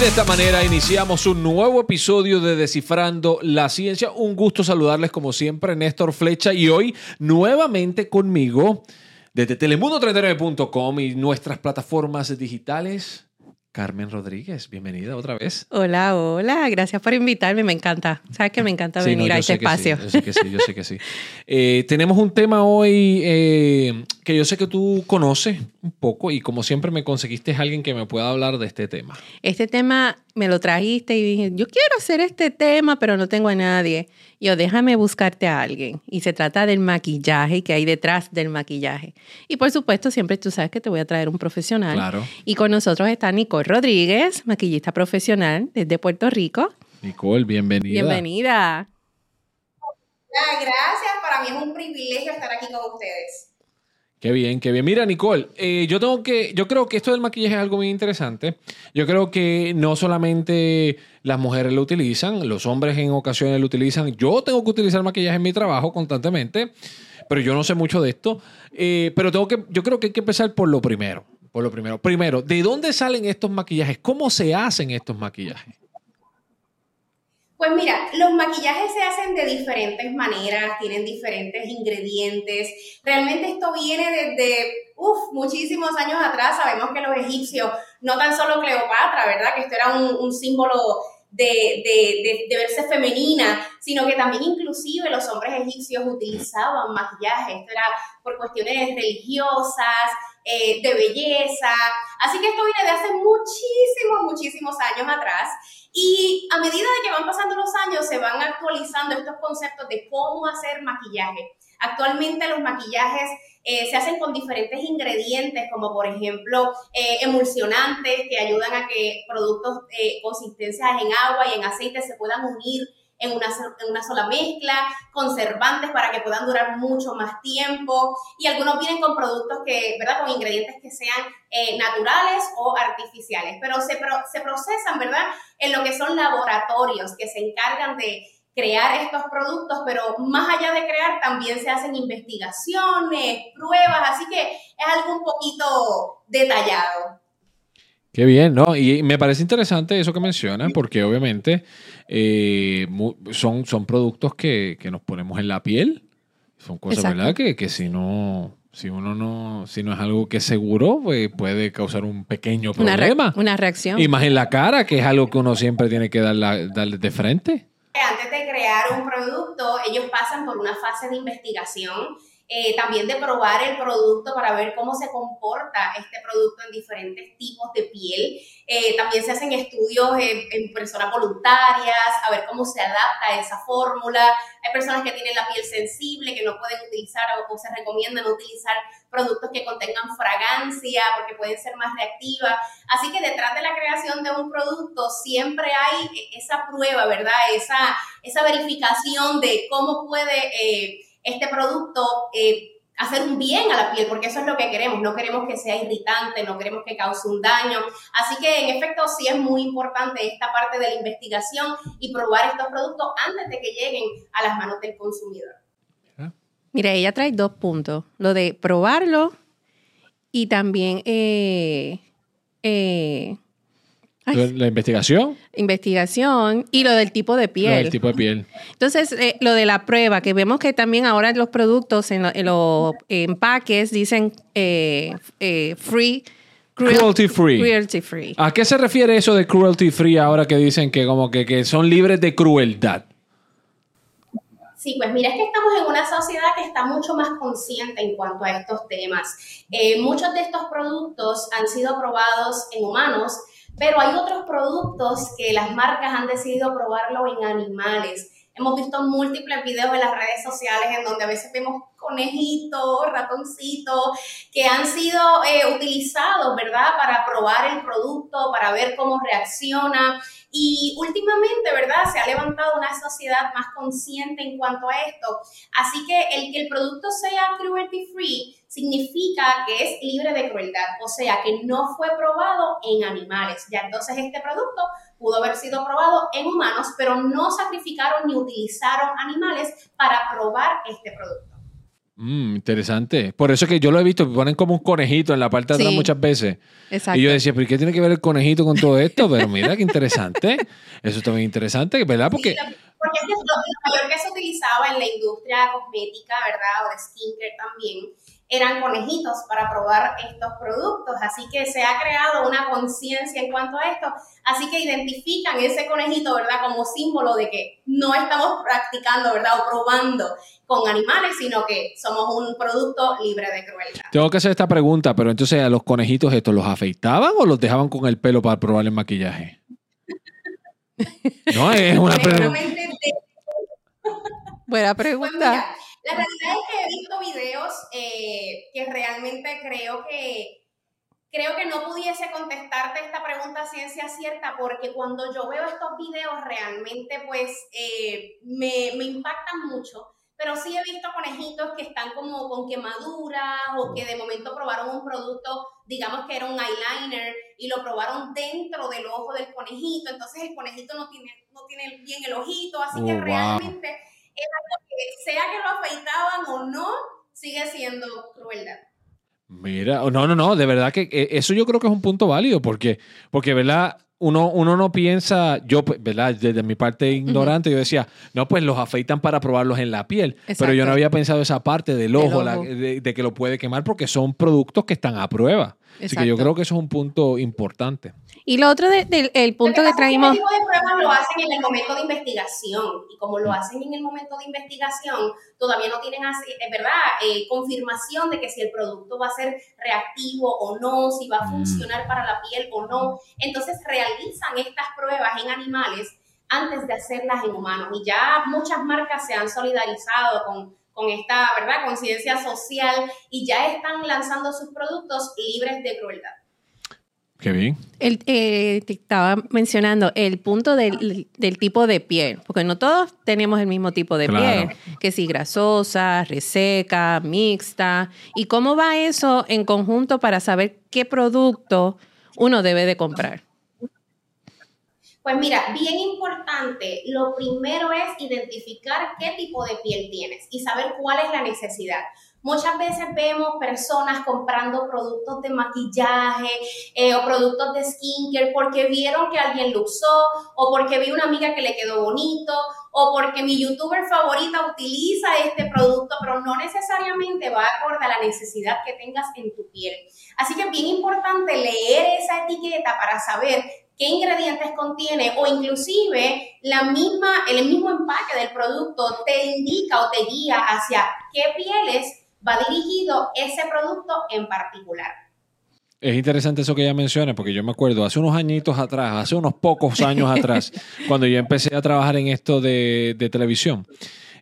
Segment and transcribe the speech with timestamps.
[0.00, 4.10] De esta manera iniciamos un nuevo episodio de Descifrando la Ciencia.
[4.10, 8.82] Un gusto saludarles como siempre, Néstor Flecha, y hoy nuevamente conmigo
[9.34, 13.29] desde telemundo39.com y nuestras plataformas digitales.
[13.72, 15.64] Carmen Rodríguez, bienvenida otra vez.
[15.70, 18.20] Hola, hola, gracias por invitarme, me encanta.
[18.32, 19.98] Sabes que me encanta Sí, no, venir a este que sí, espacio.
[20.02, 20.98] yo sé que sí, yo sé que sí.
[21.46, 26.40] Eh, tenemos un tema hoy eh, que yo sé que tú conoces un poco y
[26.40, 29.16] como siempre me conseguiste alguien que me pueda hablar de este tema.
[29.42, 33.48] Este tema me lo trajiste y dije, yo quiero hacer este tema, pero no tengo
[33.48, 34.08] a nadie.
[34.42, 36.00] Yo, déjame buscarte a alguien.
[36.06, 39.14] Y se trata del maquillaje que hay detrás del maquillaje.
[39.48, 41.94] Y por supuesto, siempre tú sabes que te voy a traer un profesional.
[41.94, 42.26] Claro.
[42.46, 46.72] Y con nosotros está Nicole Rodríguez, maquillista profesional desde Puerto Rico.
[47.02, 47.92] Nicole, bienvenida.
[47.92, 48.88] Bienvenida.
[50.32, 53.49] Ah, gracias, para mí es un privilegio estar aquí con ustedes.
[54.20, 54.84] Qué bien, qué bien.
[54.84, 57.88] Mira, Nicole, eh, yo tengo que, yo creo que esto del maquillaje es algo muy
[57.88, 58.58] interesante.
[58.92, 64.14] Yo creo que no solamente las mujeres lo utilizan, los hombres en ocasiones lo utilizan.
[64.16, 66.72] Yo tengo que utilizar maquillaje en mi trabajo constantemente,
[67.30, 68.42] pero yo no sé mucho de esto.
[68.72, 71.24] Eh, pero tengo que, yo creo que hay que empezar por lo primero.
[71.50, 71.96] Por lo primero.
[71.96, 74.00] Primero, ¿de dónde salen estos maquillajes?
[74.02, 75.79] ¿Cómo se hacen estos maquillajes?
[77.60, 83.00] Pues mira, los maquillajes se hacen de diferentes maneras, tienen diferentes ingredientes.
[83.04, 86.56] Realmente esto viene desde uf, muchísimos años atrás.
[86.56, 89.54] Sabemos que los egipcios, no tan solo Cleopatra, ¿verdad?
[89.54, 90.72] Que esto era un, símbolo
[91.32, 91.82] de,
[92.48, 97.58] de verse femenina, sino que también inclusive los hombres egipcios utilizaban maquillaje.
[97.58, 97.84] Esto era
[98.22, 100.08] por cuestiones religiosas,
[100.44, 101.72] eh, de belleza.
[102.20, 105.48] Así que esto viene de hace muchísimos, muchísimos años atrás.
[105.92, 110.08] Y a medida de que van pasando los años, se van actualizando estos conceptos de
[110.08, 111.52] cómo hacer maquillaje.
[111.80, 113.30] Actualmente los maquillajes
[113.64, 119.24] eh, se hacen con diferentes ingredientes, como por ejemplo eh, emulsionantes que ayudan a que
[119.28, 122.88] productos eh, consistencias en agua y en aceite se puedan unir
[123.20, 128.46] en una, en una sola mezcla, conservantes para que puedan durar mucho más tiempo y
[128.46, 130.22] algunos vienen con productos que, ¿verdad?
[130.22, 135.26] Con ingredientes que sean eh, naturales o artificiales, pero se, pro, se procesan, ¿verdad?
[135.58, 140.72] En lo que son laboratorios que se encargan de crear estos productos, pero más allá
[140.72, 147.20] de crear también se hacen investigaciones, pruebas, así que es algo un poquito detallado.
[148.12, 148.74] Qué bien, ¿no?
[148.74, 151.64] Y me parece interesante eso que mencionas, porque obviamente
[152.08, 152.88] eh,
[153.30, 156.02] son, son productos que, que, nos ponemos en la piel.
[156.58, 157.18] Son cosas, Exacto.
[157.18, 157.34] ¿verdad?
[157.34, 161.30] Que, que si no, si uno no, si no es algo que es seguro, pues
[161.36, 162.94] puede causar un pequeño problema.
[162.94, 164.00] Una, re una reacción.
[164.00, 166.66] Y más en la cara, que es algo que uno siempre tiene que dar, la,
[166.66, 167.68] dar de frente.
[167.94, 172.16] Antes de crear un producto, ellos pasan por una fase de investigación
[172.52, 177.38] eh, también de probar el producto para ver cómo se comporta este producto en diferentes
[177.38, 178.40] tipos de piel.
[178.66, 184.34] Eh, también se hacen estudios en, personas voluntarias, a ver cómo se adapta esa fórmula.
[184.64, 188.76] Hay personas que tienen la piel sensible, que no pueden utilizar o, se recomiendan utilizar
[189.08, 192.56] productos que contengan fragancia porque pueden ser más reactivas.
[192.88, 197.54] Así que detrás de la creación de un producto siempre hay esa prueba, ¿verdad?
[197.54, 200.48] Esa, esa verificación de cómo puede...
[200.48, 204.70] Eh, este producto eh, hacer un bien a la piel, porque eso es lo que
[204.70, 207.78] queremos, no queremos que sea irritante, no queremos que cause un daño.
[208.14, 212.50] Así que en efecto sí es muy importante esta parte de la investigación y probar
[212.50, 215.54] estos productos antes de que lleguen a las manos del consumidor.
[216.72, 219.32] Mira, ella trae dos puntos, lo de probarlo
[220.30, 221.02] y también...
[221.04, 221.98] Eh,
[222.62, 223.38] eh,
[224.34, 225.36] la investigación.
[225.56, 227.70] Investigación y lo del tipo de piel.
[227.70, 228.46] Lo del tipo de piel.
[228.72, 232.30] Entonces, eh, lo de la prueba, que vemos que también ahora los productos en, lo,
[232.34, 236.24] en los empaques dicen eh, eh, free.
[236.74, 237.58] Cruelty free.
[237.58, 238.34] Cruelty free.
[238.38, 241.64] ¿A qué se refiere eso de cruelty free ahora que dicen que como que, que
[241.64, 243.04] son libres de crueldad?
[244.80, 248.16] Sí, pues mira, es que estamos en una sociedad que está mucho más consciente en
[248.16, 249.64] cuanto a estos temas.
[249.70, 253.40] Eh, muchos de estos productos han sido probados en humanos,
[253.80, 258.30] pero hay otros productos que las marcas han decidido probarlo en animales.
[258.54, 264.18] Hemos visto múltiples videos en las redes sociales en donde a veces vemos conejitos, ratoncitos,
[264.52, 270.22] que han sido eh, utilizados, ¿verdad?, para probar el producto, para ver cómo reacciona.
[270.50, 275.40] Y últimamente, ¿verdad?, se ha levantado una sociedad más consciente en cuanto a esto.
[275.72, 280.86] Así que el que el producto sea cruelty free significa que es libre de crueldad,
[281.04, 283.66] o sea, que no fue probado en animales.
[283.70, 284.82] Ya entonces este producto
[285.18, 291.10] pudo haber sido probado en humanos, pero no sacrificaron ni utilizaron animales para probar este
[291.10, 291.56] producto.
[292.14, 293.32] Mm, interesante.
[293.32, 295.72] Por eso es que yo lo he visto, ponen como un conejito en la parte
[295.72, 295.96] de atrás Sí.
[295.96, 296.58] muchas veces.
[296.90, 297.18] Exacto.
[297.18, 299.28] Y yo decía, ¿pero qué tiene que ver el conejito con todo esto?
[299.28, 300.58] Pero mira, qué interesante.
[301.02, 302.30] Eso está bien interesante, ¿verdad?
[302.30, 302.56] Porque Sí,
[302.98, 303.36] porque es lo
[303.90, 306.86] mayor que se utilizaba en la industria cosmética, ¿verdad?
[306.86, 308.12] O de skincare también,
[308.52, 311.14] eran conejitos para probar estos productos.
[311.22, 314.08] Así que se ha creado una conciencia en cuanto a esto.
[314.44, 316.56] Así que identifican ese conejito, ¿verdad?
[316.62, 319.52] Como símbolo de que no estamos practicando, ¿verdad?
[319.60, 320.26] O probando
[320.66, 324.02] con animales, sino que somos un producto libre de crueldad.
[324.10, 327.58] tengo que hacer esta pregunta, pero entonces a los conejitos estos, ¿los afeitaban o los
[327.60, 329.60] dejaban con el pelo para probar el maquillaje?
[331.54, 332.60] No, es una pregunta.
[334.66, 335.50] Buena Pues pregunta.
[335.50, 335.66] mira,
[336.02, 340.56] la realidad es que he visto videos eh, que realmente creo que
[341.32, 345.90] creo que no pudiese contestarte esta pregunta a ciencia cierta porque cuando yo veo estos
[345.96, 350.08] videos realmente pues eh, me, me impactan mucho.
[350.36, 354.96] Pero sí he visto conejitos que están como con quemaduras o que de momento probaron
[354.96, 360.10] un producto, digamos que era un eyeliner, y lo probaron dentro del ojo del conejito.
[360.10, 363.22] Entonces el conejito no tiene, no tiene bien el ojito, así Oh, que wow.
[363.22, 363.98] realmente
[365.24, 366.86] sea que lo afeitaban o no,
[367.32, 368.78] sigue siendo crueldad.
[369.48, 372.28] Mira, no, no, no, de verdad que eh, eso yo creo que es un punto
[372.28, 372.98] válido porque,
[373.30, 373.98] porque ¿verdad?
[374.22, 376.34] Uno, uno no piensa, yo, pues, ¿verdad?
[376.34, 380.36] Desde mi parte ignorante, yo decía, no, pues los afeitan para probarlos en la piel.
[380.58, 382.64] Pero yo no había pensado esa parte del ojo, la- ojo.
[382.66, 385.78] de, de que lo puede quemar porque son productos que están a prueba.
[385.96, 386.36] Así que yo Exacto.
[386.36, 388.14] creo que eso es un punto importante.
[388.46, 390.32] Y lo otro del de, el punto que traímos.
[390.32, 393.82] Este tipo de pruebas lo hacen en el momento de investigación y como lo hacen
[393.82, 396.90] en el momento de investigación, todavía no tienen, así, es verdad,
[397.22, 401.38] eh, confirmación de que si el producto va a ser reactivo o no, si va
[401.38, 401.50] a Mm.
[401.50, 403.18] funcionar para la piel o no.
[403.38, 406.16] Entonces realizan estas pruebas en animales
[406.48, 407.88] antes de hacerlas en humanos.
[408.00, 413.68] Y ya muchas marcas se han solidarizado con, con esta, ¿verdad?, conciencia social y ya
[413.68, 416.30] están lanzando sus productos libres de crueldad.
[417.38, 417.76] Qué bien.
[418.00, 423.14] El, eh, te estaba mencionando el punto del, del tipo de piel, porque no todos
[423.24, 424.68] tenemos el mismo tipo de Claro.
[424.68, 431.06] piel, que si grasosa, reseca, mixta, y cómo va eso en conjunto para saber qué
[431.06, 431.96] producto
[432.36, 433.42] uno debe de comprar.
[435.22, 440.94] Pues mira, bien importante, lo primero es identificar qué tipo de piel tienes y saber
[440.98, 442.00] cuál es la necesidad.
[442.42, 446.48] Muchas veces vemos personas comprando productos de maquillaje
[446.94, 450.24] eh, o productos de skincare porque vieron que alguien lo usó
[450.56, 452.54] o porque vi una amiga que le quedó bonito
[452.92, 458.20] o porque mi youtuber favorita utiliza este producto, pero no necesariamente va acorde a la
[458.20, 459.94] necesidad que tengas en tu piel.
[460.38, 463.62] Así que es bien importante leer esa etiqueta para saber
[464.00, 470.10] qué ingredientes contiene o inclusive la misma, el mismo empaque del producto te indica o
[470.10, 471.04] te guía hacia
[471.34, 475.12] qué pieles va dirigido ese producto en particular.
[476.00, 479.34] Es interesante eso que ella menciona, porque yo me acuerdo hace unos añitos atrás, hace
[479.34, 480.72] unos pocos años atrás,
[481.06, 483.86] cuando yo empecé a trabajar en esto de, de televisión,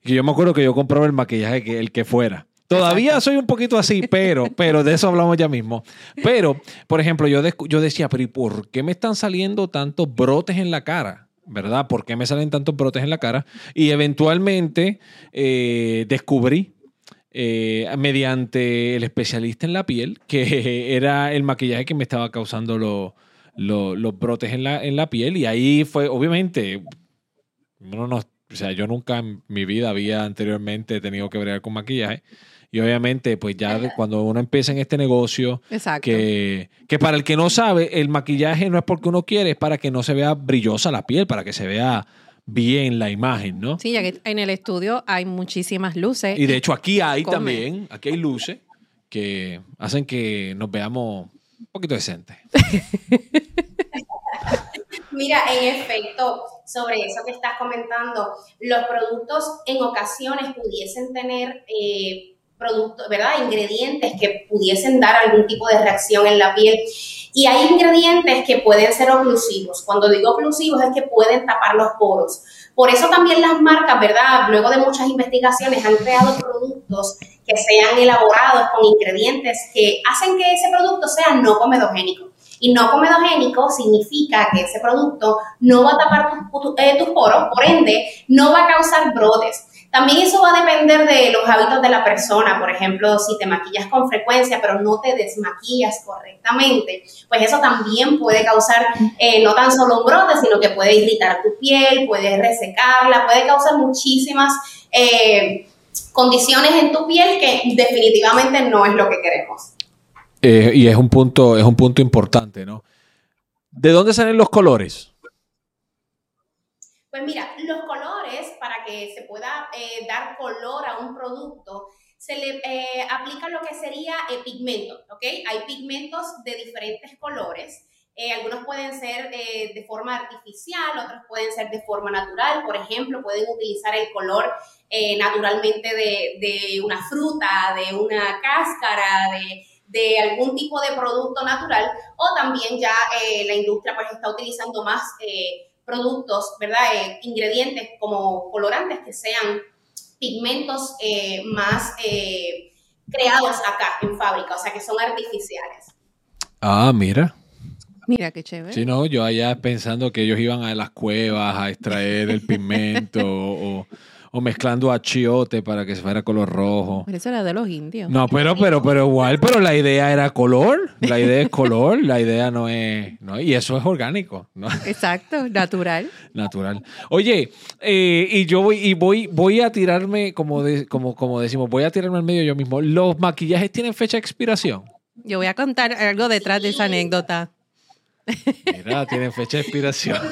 [0.05, 2.48] que yo me acuerdo que yo compraba el maquillaje que el que fuera.
[2.69, 5.83] Todavía soy un poquito así, pero, pero de eso hablamos ya mismo.
[6.23, 7.41] Pero, por ejemplo, yo,
[7.81, 11.29] decía, pero ¿y por qué me están saliendo tantos brotes en la cara?
[11.47, 11.89] ¿Verdad?
[11.89, 13.47] ¿Por qué me salen tantos brotes en la cara?
[13.73, 15.01] Y eventualmente
[15.33, 16.75] eh, descubrí
[17.31, 22.77] eh, mediante el especialista en la piel, que era el maquillaje que me estaba causando
[22.77, 23.15] lo-
[23.57, 25.39] lo- los brotes en la, en la piel.
[25.39, 26.83] Y ahí fue, obviamente,
[27.81, 31.73] uno no- o sea, yo nunca en mi vida había anteriormente tenido que bregar con
[31.75, 32.23] maquillaje.
[32.71, 36.03] Y obviamente, pues ya cuando uno empieza en este negocio, Exacto.
[36.05, 39.57] que, que para el que no sabe, el maquillaje no es porque uno quiere, es
[39.57, 42.07] para que no se vea brillosa la piel, para que se vea
[42.45, 43.79] bien la imagen, ¿no?
[43.79, 46.39] Sí, ya que en el estudio hay muchísimas luces.
[46.39, 47.37] Y de hecho aquí hay Come.
[47.37, 48.59] también, aquí hay luces
[49.09, 52.37] que hacen que nos veamos un poquito decentes.
[55.11, 58.29] Mira, en efecto, sobre eso que estás comentando,
[58.61, 63.43] los productos en ocasiones pudiesen tener eh, productos, ¿verdad?
[63.43, 66.79] Ingredientes que pudiesen dar algún tipo de reacción en la piel.
[67.33, 69.83] Y hay ingredientes que pueden ser oclusivos.
[69.83, 72.43] Cuando digo oclusivos es que pueden tapar los poros.
[72.75, 74.49] Por eso también las marcas, ¿verdad?
[74.51, 80.55] Luego de muchas investigaciones han creado productos que sean elaborados con ingredientes que hacen que
[80.55, 82.29] ese producto sea no comedogénico.
[82.61, 86.31] Y no comedogénico significa que ese producto no va a tapar
[86.79, 89.68] eh, tus poros, por ende, no va a causar brotes.
[89.91, 92.59] También eso va a depender de los hábitos de la persona.
[92.61, 98.19] Por ejemplo, si te maquillas con frecuencia, pero no te desmaquillas correctamente, pues eso también
[98.19, 98.87] puede causar
[99.19, 103.47] eh, no tan solo un brote, sino que puede irritar tu piel, puede resecarla, puede
[103.47, 104.53] causar muchísimas
[104.93, 105.67] eh,
[106.13, 109.73] condiciones en tu piel que definitivamente no es lo que queremos.
[110.43, 112.85] Eh, y es un punto, es un punto importante, ¿no?
[113.71, 115.13] ¿De dónde salen los colores?
[117.11, 117.78] Pues mira, los
[118.89, 123.75] que se pueda eh, dar color a un producto, se le eh, aplica lo que
[123.75, 124.15] sería
[124.45, 125.23] pigmentos, ¿ok?
[125.49, 127.85] Hay pigmentos de diferentes colores.
[128.35, 132.65] algunos pueden ser de forma artificial, otros pueden ser de forma natural.
[132.65, 134.53] Por ejemplo, pueden utilizar el color
[135.17, 139.31] naturalmente de, una fruta, de una cáscara,
[139.89, 144.85] de, algún tipo de producto natural o también ya eh, la industria pues está utilizando
[144.85, 146.79] más eh, productos, ¿verdad?
[146.95, 149.61] Eh, ingredientes como colorantes que sean
[150.21, 150.97] pigmentos
[151.47, 151.95] más
[153.11, 155.95] creados acá en fábrica, o sea que son artificiales.
[156.61, 157.35] Ah, mira.
[158.07, 158.75] Mira qué chévere.
[158.75, 163.21] Sí, no, yo allá pensando que ellos iban a las cuevas a extraer el pigmento
[163.25, 163.87] o o
[164.33, 167.03] mezclando achiote para que se fuera color rojo.
[167.07, 168.11] Pero eso era de los indios.
[168.11, 170.91] No, pero, pero, pero igual, pero la idea era color.
[171.01, 173.21] La idea es color, la idea no es.
[173.21, 174.49] No, y eso es orgánico.
[174.55, 174.69] ¿no?
[174.87, 176.11] Exacto, natural.
[176.35, 176.83] Natural.
[177.11, 181.85] Oye, eh, y yo voy, y voy, voy a tirarme, como, como, como decimos, voy
[181.85, 182.81] a tirarme al medio yo mismo.
[182.81, 184.85] ¿Los maquillajes tienen fecha de expiración?
[185.25, 187.51] Yo voy a contar algo detrás de esa anécdota.
[188.67, 190.19] Mira, tienen fecha de expiración.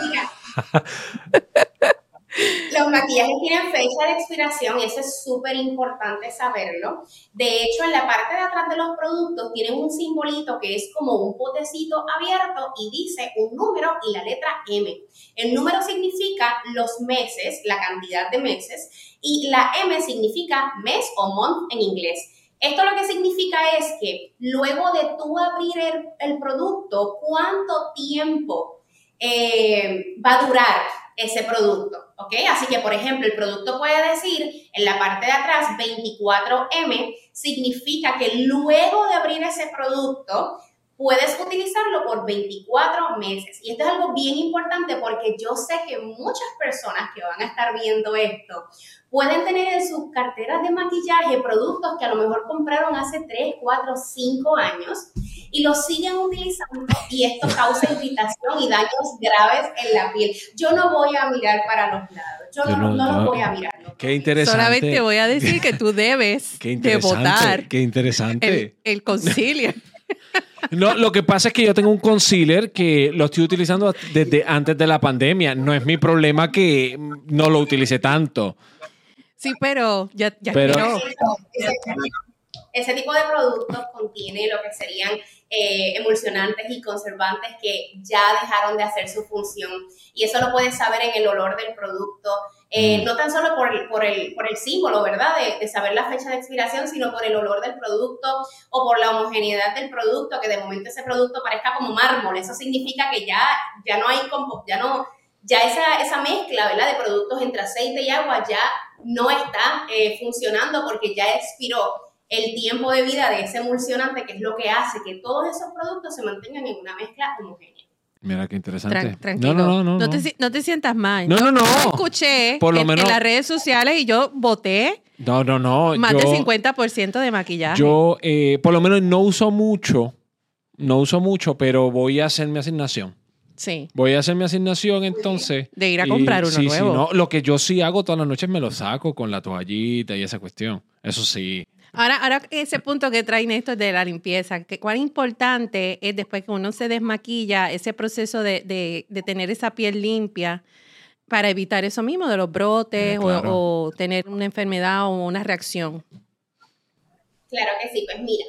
[2.72, 7.02] Los maquillajes tienen fecha de expiración eso es súper importante saberlo.
[7.32, 10.90] De hecho, en la parte de atrás de los productos tienen un simbolito que es
[10.94, 14.96] como un potecito abierto y dice un número y la letra M.
[15.34, 21.34] El número significa los meses, la cantidad de meses, y la M significa mes o
[21.34, 22.32] month en inglés.
[22.60, 28.82] Esto lo que significa es que luego de tú abrir el, el producto, ¿cuánto tiempo
[29.18, 30.82] eh, va a durar
[31.16, 32.05] ese producto?
[32.16, 32.34] ¿Ok?
[32.50, 38.18] Así que, por ejemplo, el producto puede decir en la parte de atrás 24M, significa
[38.18, 40.58] que luego de abrir ese producto,
[40.96, 43.60] puedes utilizarlo por 24 meses.
[43.62, 47.46] Y esto es algo bien importante porque yo sé que muchas personas que van a
[47.46, 48.64] estar viendo esto
[49.10, 53.56] pueden tener en sus carteras de maquillaje productos que a lo mejor compraron hace 3,
[53.60, 55.12] 4, 5 años
[55.50, 60.30] y los siguen utilizando y esto causa irritación y daños graves en la piel.
[60.56, 63.72] Yo no voy a mirar para los lados, yo, no, no, lo voy a mirar.
[63.96, 64.58] Qué interesante.
[64.58, 67.68] Solamente voy a decir que tú debes de votar.
[67.68, 68.48] Qué interesante.
[68.48, 69.72] El, el concilio.
[70.70, 74.44] No, lo que pasa es que yo tengo un concealer que lo estoy utilizando desde
[74.46, 75.54] antes de la pandemia.
[75.54, 78.56] No es mi problema que no lo utilice tanto.
[79.36, 80.74] Sí, pero ya, ya pero,
[82.76, 85.10] ese tipo de productos contiene lo que serían
[85.48, 89.72] eh, emulsionantes y conservantes que ya dejaron de hacer su función.
[90.12, 92.30] Y eso lo puedes saber en el olor del producto,
[92.68, 93.04] eh, mm.
[93.04, 95.36] no tan solo por el, por el, por el símbolo, ¿verdad?
[95.38, 98.28] De, de, saber la fecha de expiración, sino por el olor del producto
[98.68, 102.36] o por la homogeneidad del producto, que de momento ese producto parezca como mármol.
[102.36, 103.40] Eso significa que ya,
[103.86, 104.18] ya no hay,
[104.68, 105.06] ya no,
[105.44, 106.88] ya esa, esa mezcla, ¿verdad?
[106.88, 108.60] De productos entre aceite y agua ya
[109.02, 114.34] no está eh, funcionando porque ya expiró el tiempo de vida de ese emulsionante, que
[114.34, 117.84] es lo que hace que todos esos productos se mantengan en una mezcla homogénea.
[118.20, 119.16] Mira qué interesante.
[119.20, 119.54] tranquilo.
[119.54, 121.28] No, no, no, no, te, no te sientas mal.
[121.28, 121.64] No, no, no.
[121.64, 123.04] escuché Por lo en, menos...
[123.04, 125.02] en, las redes sociales y yo voté.
[125.18, 125.94] No, no, no.
[125.96, 127.78] Más del 50% de maquillaje.
[127.78, 130.14] Yo, eh, por lo menos, no uso mucho.
[130.76, 133.14] No uso mucho, pero voy a hacer mi asignación.
[133.54, 133.88] Sí.
[133.94, 135.68] Voy a hacer mi asignación entonces.
[135.74, 136.90] De ir a comprar uno nuevo.
[136.90, 139.40] Sí, no, lo que yo sí hago todas las noches me lo saco con la
[139.40, 140.82] toallita y esa cuestión.
[141.02, 141.66] Eso sí.
[141.96, 146.44] Ahora, ahora ese punto que traen esto de la limpieza, que cuán importante es después
[146.44, 150.62] que uno se desmaquilla, ese proceso de, tener esa piel limpia
[151.26, 156.04] para evitar eso mismo de los brotes o, tener una enfermedad o una reacción.
[157.48, 158.44] Claro que sí, pues mira,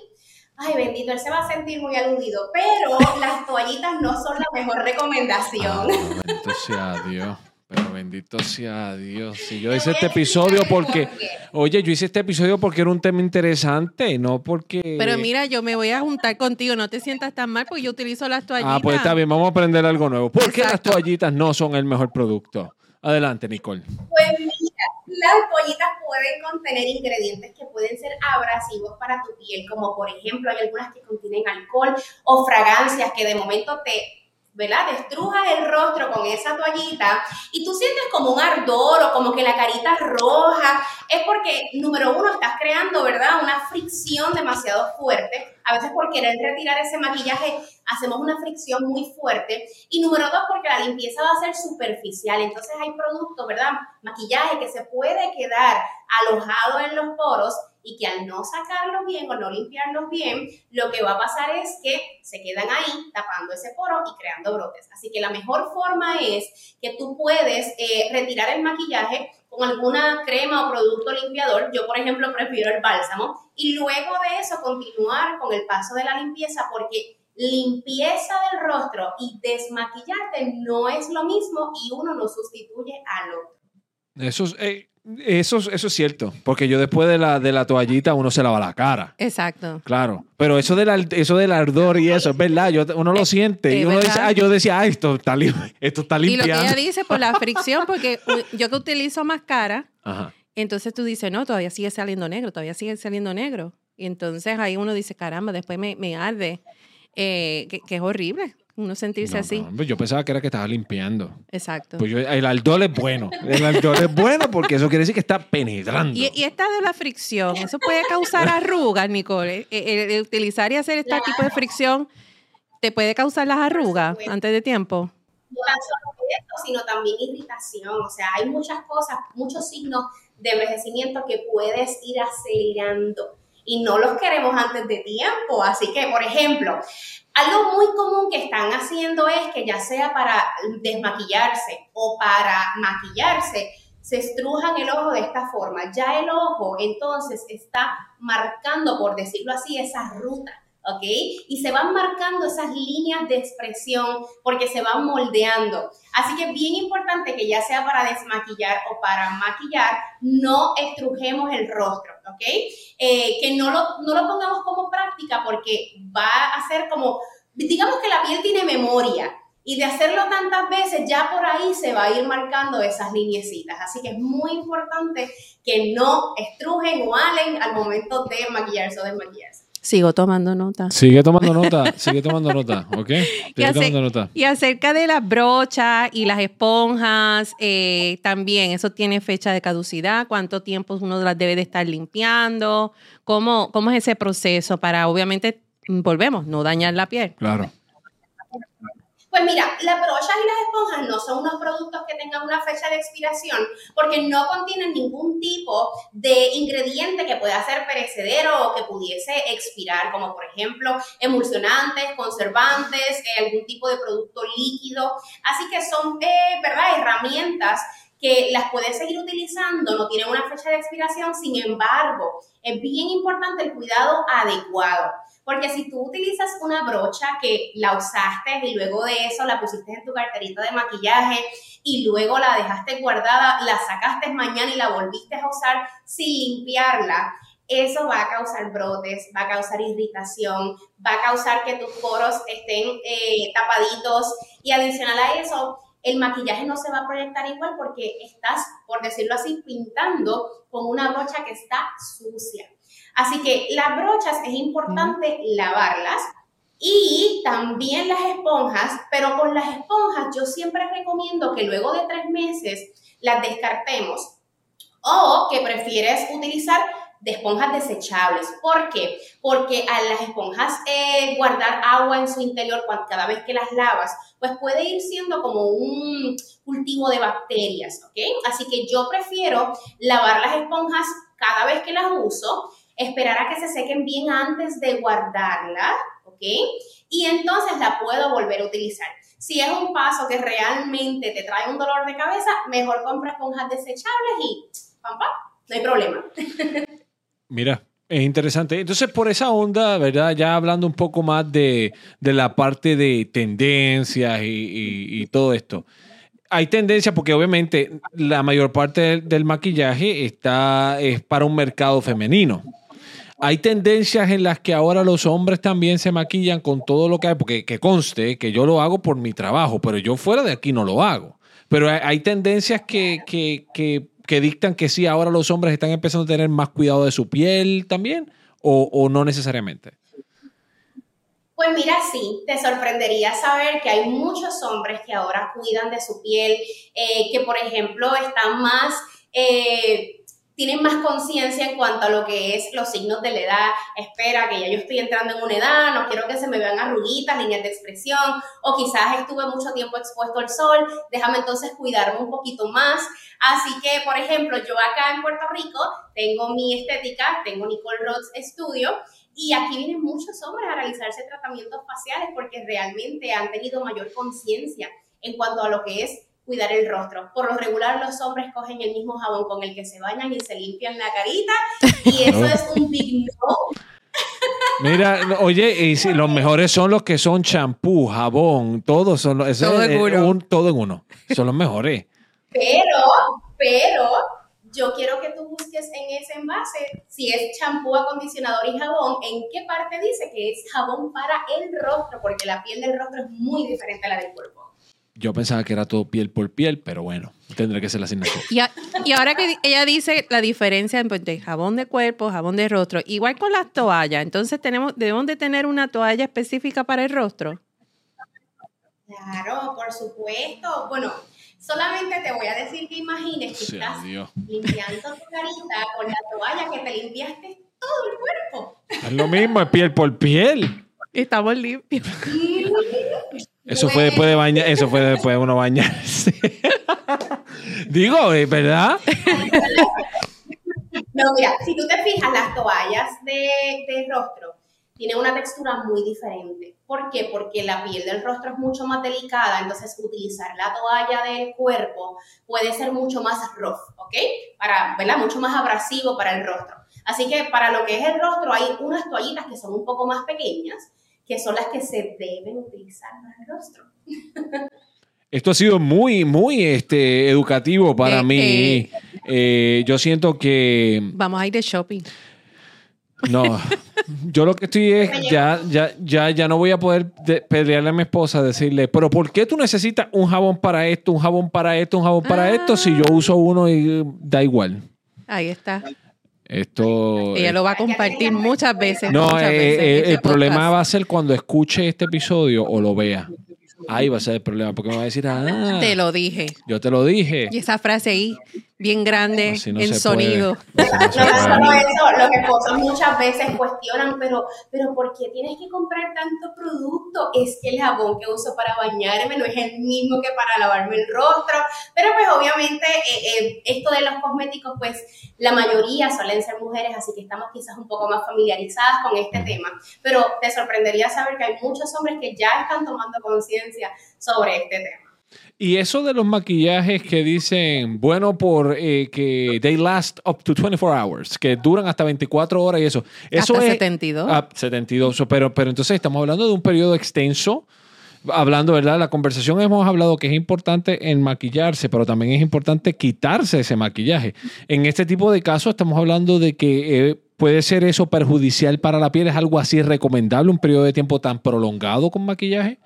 [0.58, 4.48] ay bendito, él se va a sentir muy aludido, pero las toallitas no son la
[4.52, 5.88] mejor recomendación.
[5.90, 7.38] Ah, bendito sea Dios.
[7.68, 9.38] Pero bendito sea Dios.
[9.38, 11.10] Si yo hice este episodio porque,
[11.52, 14.96] oye, yo hice este episodio porque era un tema interesante, no porque.
[14.98, 17.92] Pero mira, yo me voy a juntar contigo, no te sientas tan mal porque yo
[17.92, 18.78] utilizo las toallitas.
[18.78, 20.32] Ah, pues está bien, vamos a aprender algo nuevo.
[20.32, 22.74] ¿Por qué las toallitas no son el mejor producto?
[23.02, 23.84] Adelante, Nicole.
[23.86, 29.94] Pues mira, las toallitas pueden contener ingredientes que pueden ser abrasivos para tu piel, como
[29.94, 34.27] por ejemplo hay algunas que contienen alcohol o fragancias que de momento te
[34.58, 34.88] ¿verdad?
[34.90, 39.32] Te estrujas el rostro con esa toallita y tú sientes como un ardor o como
[39.32, 43.44] que la carita roja, es porque, número uno, estás creando, ¿verdad?
[43.44, 43.87] Una fricción
[44.34, 45.58] demasiado fuerte.
[45.64, 49.68] A veces por querer retirar ese maquillaje hacemos una fricción muy fuerte.
[49.90, 52.42] Y número dos, porque la limpieza va a ser superficial.
[52.42, 53.72] Entonces hay productos, ¿verdad?
[54.02, 55.78] Maquillaje que se puede quedar
[56.22, 60.92] alojado en los poros y que al no sacarlos bien o no limpiarlos bien, lo
[60.92, 64.90] que va a pasar es que se quedan ahí tapando ese poro y creando brotes.
[64.94, 70.22] Así que la mejor forma es que tú puedes eh, retirar el maquillaje con alguna
[70.24, 71.72] crema o producto limpiador.
[71.74, 73.52] Yo, por ejemplo, prefiero el bálsamo.
[73.56, 79.14] Y luego de eso continuar con el paso de la limpieza porque limpieza del rostro
[79.20, 83.58] y desmaquillarte no es lo mismo y uno no sustituye al otro.
[84.16, 84.90] Eso es, eh,
[85.26, 88.60] eso, eso es cierto, porque yo después de la, de la toallita uno se lava
[88.60, 89.16] la cara.
[89.18, 89.82] Exacto.
[89.86, 93.80] Claro, pero eso del, eso del ardor y eso, es verdad, yo, uno lo siente.
[93.80, 95.38] y uno dice, ah, yo decía, ah, esto está,
[95.80, 96.46] esto está limpiando.
[96.46, 98.20] Y lo que ella dice por la fricción, porque
[98.54, 99.90] yo que utilizo máscara,
[100.56, 103.74] entonces tú dices, no, todavía sigue saliendo negro, todavía sigue saliendo negro.
[103.96, 106.62] Y entonces ahí uno dice, caramba, después me, me arde,
[107.16, 109.66] eh, que es horrible uno sentirse así.
[109.74, 111.32] Yo pensaba que era que estaba limpiando.
[111.52, 111.98] Exacto.
[111.98, 113.32] Pues el aldol es bueno.
[113.48, 116.18] El aldol es bueno porque eso quiere decir que está penetrando.
[116.18, 119.68] Y, y esta de la fricción, eso puede causar arrugas, Nicole.
[119.72, 122.08] El, utilizar y hacer este tipo de fricción
[122.80, 125.10] te puede causar las arrugas antes de tiempo.
[125.50, 128.02] No tan solo esto, sino también irritación.
[128.02, 130.06] O sea, hay muchas cosas, muchos signos
[130.38, 135.62] de envejecimiento que puedes ir acelerando y no los queremos antes de tiempo.
[135.62, 136.80] Así que, por ejemplo,
[137.34, 140.42] algo muy común que están haciendo es que ya sea para
[140.82, 143.70] desmaquillarse o para maquillarse,
[144.02, 145.92] se estrujan el ojo de esta forma.
[145.92, 150.54] Ya el ojo entonces está marcando, por decirlo así, esa ruta.
[150.88, 151.04] ¿Ok?
[151.50, 155.92] Y se van marcando esas líneas de expresión porque se van moldeando.
[156.14, 161.68] Así que bien importante que ya sea para desmaquillar o para maquillar, no estrujemos el
[161.70, 162.42] rostro, ¿ok?
[162.98, 167.20] Eh, que no lo, no lo pongamos como práctica porque va a ser como,
[167.54, 169.34] digamos que la piel tiene memoria.
[169.70, 173.78] Y de hacerlo tantas veces, ya por ahí se va a ir marcando esas lineecitas.
[173.82, 175.30] Así que es muy importante
[175.62, 179.67] que no estrujen o alen al momento de maquillarse o desmaquillarse.
[179.88, 180.92] Sigo tomando nota.
[180.92, 183.08] Sigue tomando nota, sigue tomando nota, ¿ok?
[183.56, 184.30] Sigue tomando nota.
[184.34, 190.28] Y acerca de las brochas y las esponjas, eh, también eso tiene fecha de caducidad,
[190.28, 192.92] cuánto tiempo uno las debe de estar limpiando,
[193.24, 197.36] cómo, cómo es ese proceso para, obviamente, volvemos, no dañar la piel.
[197.38, 197.72] Claro.
[199.30, 202.90] Pues mira, las brochas y las esponjas no son unos productos que tengan una fecha
[202.90, 208.84] de expiración porque no contienen ningún tipo de ingrediente que pueda ser perecedero o que
[208.84, 215.14] pudiese expirar, como por ejemplo emulsionantes, conservantes, eh, algún tipo de producto líquido.
[215.44, 217.82] Así que son, eh, ¿verdad?, herramientas
[218.20, 223.10] que las puedes seguir utilizando, no tienen una fecha de expiración, sin embargo, es bien
[223.10, 225.12] importante el cuidado adecuado.
[225.44, 229.94] Porque si tú utilizas una brocha que la usaste y luego de eso la pusiste
[229.94, 231.46] en tu carterita de maquillaje
[231.84, 237.34] y luego la dejaste guardada, la sacaste mañana y la volviste a usar sin limpiarla,
[237.68, 242.36] eso va a causar brotes, va a causar irritación, va a causar que tus poros
[242.48, 247.76] estén eh, tapaditos y adicional a eso, el maquillaje no se va a proyectar igual
[247.78, 252.70] porque estás, por decirlo así, pintando con una brocha que está sucia.
[253.16, 256.22] Así que las brochas es importante lavarlas
[256.80, 262.30] y también las esponjas, pero con las esponjas yo siempre recomiendo que luego de tres
[262.30, 264.38] meses las descartemos
[265.02, 266.80] o que prefieres utilizar
[267.22, 268.48] de esponjas desechables.
[268.62, 269.20] ¿Por qué?
[269.42, 274.16] Porque a las esponjas eh, guardar agua en su interior cada vez que las lavas,
[274.40, 278.20] pues puede ir siendo como un cultivo de bacterias, ¿ok?
[278.48, 281.06] Así que yo prefiero lavar las esponjas
[281.38, 286.42] cada vez que las uso esperar a que se sequen bien antes de guardarla, ¿ok?
[287.10, 289.08] Y entonces la puedo volver a utilizar.
[289.38, 293.70] Si es un paso que realmente te trae un dolor de cabeza, mejor compra esponjas
[293.70, 295.30] desechables y pam, pam,
[295.70, 296.26] no hay problema.
[297.50, 298.80] Mira, es interesante.
[298.80, 300.36] Entonces, por esa onda, ¿verdad?
[300.36, 305.86] Ya hablando un poco más de, la parte de tendencias y todo esto
[306.50, 312.64] hay tendencia porque obviamente la mayor parte del, maquillaje está es para un mercado femenino.
[313.40, 317.28] Hay tendencias en las que ahora los hombres también se maquillan con todo lo que
[317.28, 320.52] hay, porque que conste que yo lo hago por mi trabajo, pero yo fuera de
[320.52, 321.38] aquí no lo hago.
[321.70, 326.26] Pero hay, tendencias que, que, que, que, dictan que sí, ahora los hombres están empezando
[326.26, 329.94] a tener más cuidado de su piel también, o, o no necesariamente.
[331.56, 336.22] Pues mira, sí, te sorprendería saber que hay muchos hombres que ahora cuidan de su
[336.22, 336.56] piel,
[336.94, 338.94] eh, que por ejemplo están más...
[339.34, 340.17] Eh,
[340.58, 343.70] tienen más conciencia en cuanto a lo que es los signos de la edad.
[343.96, 346.80] Espera, que ya yo estoy entrando en una edad, no quiero que se me vean
[346.80, 350.80] arruguitas, líneas de expresión, o quizás estuve mucho tiempo expuesto al sol,
[351.12, 353.08] déjame entonces cuidarme un poquito más.
[353.40, 355.80] Así que, por ejemplo, yo acá en Puerto Rico
[356.16, 358.98] tengo mi estética, tengo Nicole Rods Studio,
[359.36, 364.90] y aquí vienen muchos hombres a realizarse tratamientos faciales porque realmente han tenido mayor conciencia
[365.22, 367.30] en cuanto a lo que es cuidar el rostro.
[367.36, 370.40] Por lo regular los hombres cogen el mismo jabón con el que se bañan y
[370.40, 371.54] se limpian la carita
[372.06, 373.56] y eso es un big no.
[374.80, 379.84] Mira, oye, y si los mejores son los que son champú, jabón, todos son todo,
[379.84, 380.40] en uno.
[380.48, 381.06] todo en uno.
[381.36, 382.06] Son los mejores.
[382.50, 383.04] Pero,
[383.58, 384.10] pero
[384.72, 389.44] yo quiero que tú busques en ese envase si es champú, acondicionador y jabón, en
[389.52, 393.30] qué parte dice que es jabón para el rostro, porque la piel del rostro es
[393.32, 394.67] muy diferente a la del cuerpo.
[395.20, 398.40] Yo pensaba que era todo piel por piel, pero bueno, tendré que ser la asignación.
[398.52, 398.60] Y,
[399.04, 403.38] y ahora que ella dice la diferencia entre jabón de cuerpo, jabón de rostro, igual
[403.38, 407.60] con las toallas, entonces tenemos, debemos de tener una toalla específica para el rostro.
[409.08, 410.88] Claro, por supuesto.
[410.90, 411.12] Bueno,
[411.60, 416.70] solamente te voy a decir que imagines que estás limpiando tu carita con la toalla
[416.72, 418.84] que te limpiaste todo el cuerpo.
[418.90, 420.86] Es lo mismo, es piel por piel.
[421.14, 422.06] Estamos limpios.
[423.68, 426.34] Eso fue después de bañar, eso fue después de uno bañarse.
[427.90, 428.98] Digo, ¿verdad?
[431.14, 433.50] No, mira, si tú te fijas, las toallas de,
[433.88, 434.54] de rostro
[434.96, 436.78] tienen una textura muy diferente.
[436.86, 437.30] ¿Por qué?
[437.32, 442.18] Porque la piel del rostro es mucho más delicada, entonces utilizar la toalla del cuerpo
[442.46, 444.16] puede ser mucho más rough, ¿ok?
[444.58, 445.18] Para, ¿verdad?
[445.18, 446.78] Mucho más abrasivo para el rostro.
[447.06, 450.08] Así que para lo que es el rostro hay unas toallitas que son un poco
[450.08, 450.92] más pequeñas
[451.28, 453.84] que son las que se deben utilizar para el rostro.
[455.30, 458.40] Esto ha sido muy, muy este, educativo para mí.
[458.40, 458.90] Eh,
[459.28, 461.02] eh, yo siento que...
[461.14, 462.02] Vamos a ir de shopping.
[463.30, 463.60] No,
[464.32, 467.12] yo lo que estoy es, ya, ya, ya, ya no voy a poder
[467.50, 471.20] pelearle a mi esposa, decirle, pero ¿por qué tú necesitas un jabón para esto, un
[471.20, 473.12] jabón para esto, un jabón para esto, si yo ah.
[473.12, 474.82] uso uno y da igual?
[475.26, 475.84] Ahí está.
[476.50, 479.12] Esto, Ella lo va a compartir muchas veces.
[479.12, 482.96] No, eh, eh, el este problema va a ser cuando escuche este episodio o lo
[482.96, 483.30] vea.
[483.90, 486.48] Ahí va a ser el problema, porque me va a decir, ah, te lo dije.
[486.68, 487.50] Yo te lo dije.
[487.52, 488.36] Y esa frase ahí,
[488.78, 490.56] bien grande, el sonido.
[490.74, 496.14] No, solo eso, los esposos muchas veces cuestionan, pero, pero ¿por qué tienes que comprar
[496.14, 497.32] tanto producto?
[497.34, 500.96] Es que el jabón que uso para bañarme no es el mismo que para lavarme
[500.96, 501.58] el rostro.
[501.96, 506.96] Pero pues obviamente eh, eh, esto de los cosméticos, pues la mayoría suelen ser mujeres,
[506.96, 509.70] así que estamos quizás un poco más familiarizadas con este tema.
[510.02, 514.78] Pero te sorprendería saber que hay muchos hombres que ya están tomando conciencia sobre este
[514.78, 515.07] tema.
[515.60, 520.54] Y eso de los maquillajes que dicen, bueno, por eh, que they last up to
[520.54, 523.04] 24 hours, que duran hasta 24 horas y eso.
[523.32, 524.28] eso hasta 72.
[524.30, 525.24] Ah, 72.
[525.28, 527.66] Pero, pero entonces estamos hablando de un periodo extenso.
[528.30, 529.00] Hablando, ¿verdad?
[529.00, 533.76] La conversación hemos hablado que es importante en maquillarse, pero también es importante quitarse ese
[533.76, 534.34] maquillaje.
[534.68, 539.00] En este tipo de casos estamos hablando de que eh, puede ser eso perjudicial para
[539.00, 539.28] la piel.
[539.28, 542.80] ¿Es algo así recomendable un periodo de tiempo tan prolongado con maquillaje?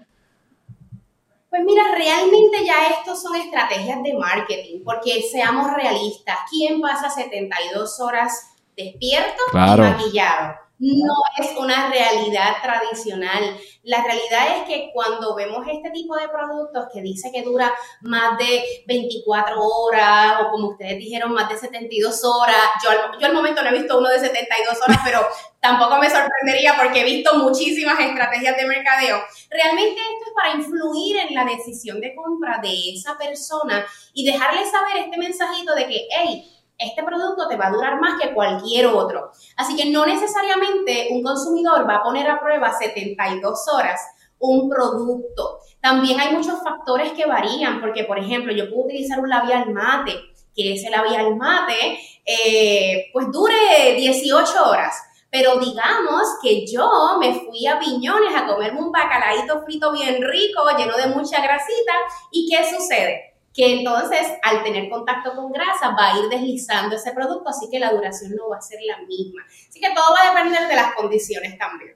[1.52, 8.00] Pues mira, realmente ya estos son estrategias de marketing, porque seamos realistas, ¿quién pasa 72
[8.00, 10.61] horas despierto y maquillado?
[10.82, 13.56] No es una realidad tradicional.
[13.84, 18.36] La realidad es que cuando vemos este tipo de productos que dice que dura más
[18.40, 22.90] de 24 horas o como ustedes dijeron, más de 72 horas, yo
[23.20, 25.20] yo al momento no he visto uno de 72 horas, pero
[25.60, 29.22] tampoco me sorprendería porque he visto muchísimas estrategias de mercadeo.
[29.52, 34.66] Realmente esto es para influir en la decisión de compra de esa persona y dejarle
[34.66, 38.88] saber este mensajito de que, hey, este producto te va a durar más que cualquier
[38.88, 39.32] otro.
[39.56, 44.02] Así que no necesariamente un consumidor va a poner a prueba 72 horas
[44.40, 45.60] un producto.
[45.80, 50.20] También hay muchos factores que varían, porque por ejemplo, yo puedo utilizar un labial mate,
[50.56, 54.96] que ese labial mate, eh, pues dure 18 horas.
[55.30, 60.64] Pero digamos que yo me fui a Piñones a comerme un bacalaíto frito bien rico,
[60.78, 61.94] lleno de mucha grasita,
[62.32, 63.31] ¿y qué sucede?
[63.54, 67.80] Que entonces al tener contacto con grasa va a ir deslizando ese producto, así que
[67.80, 69.44] la duración no va a ser la misma.
[69.48, 71.96] Así que todo va a depender de las condiciones también.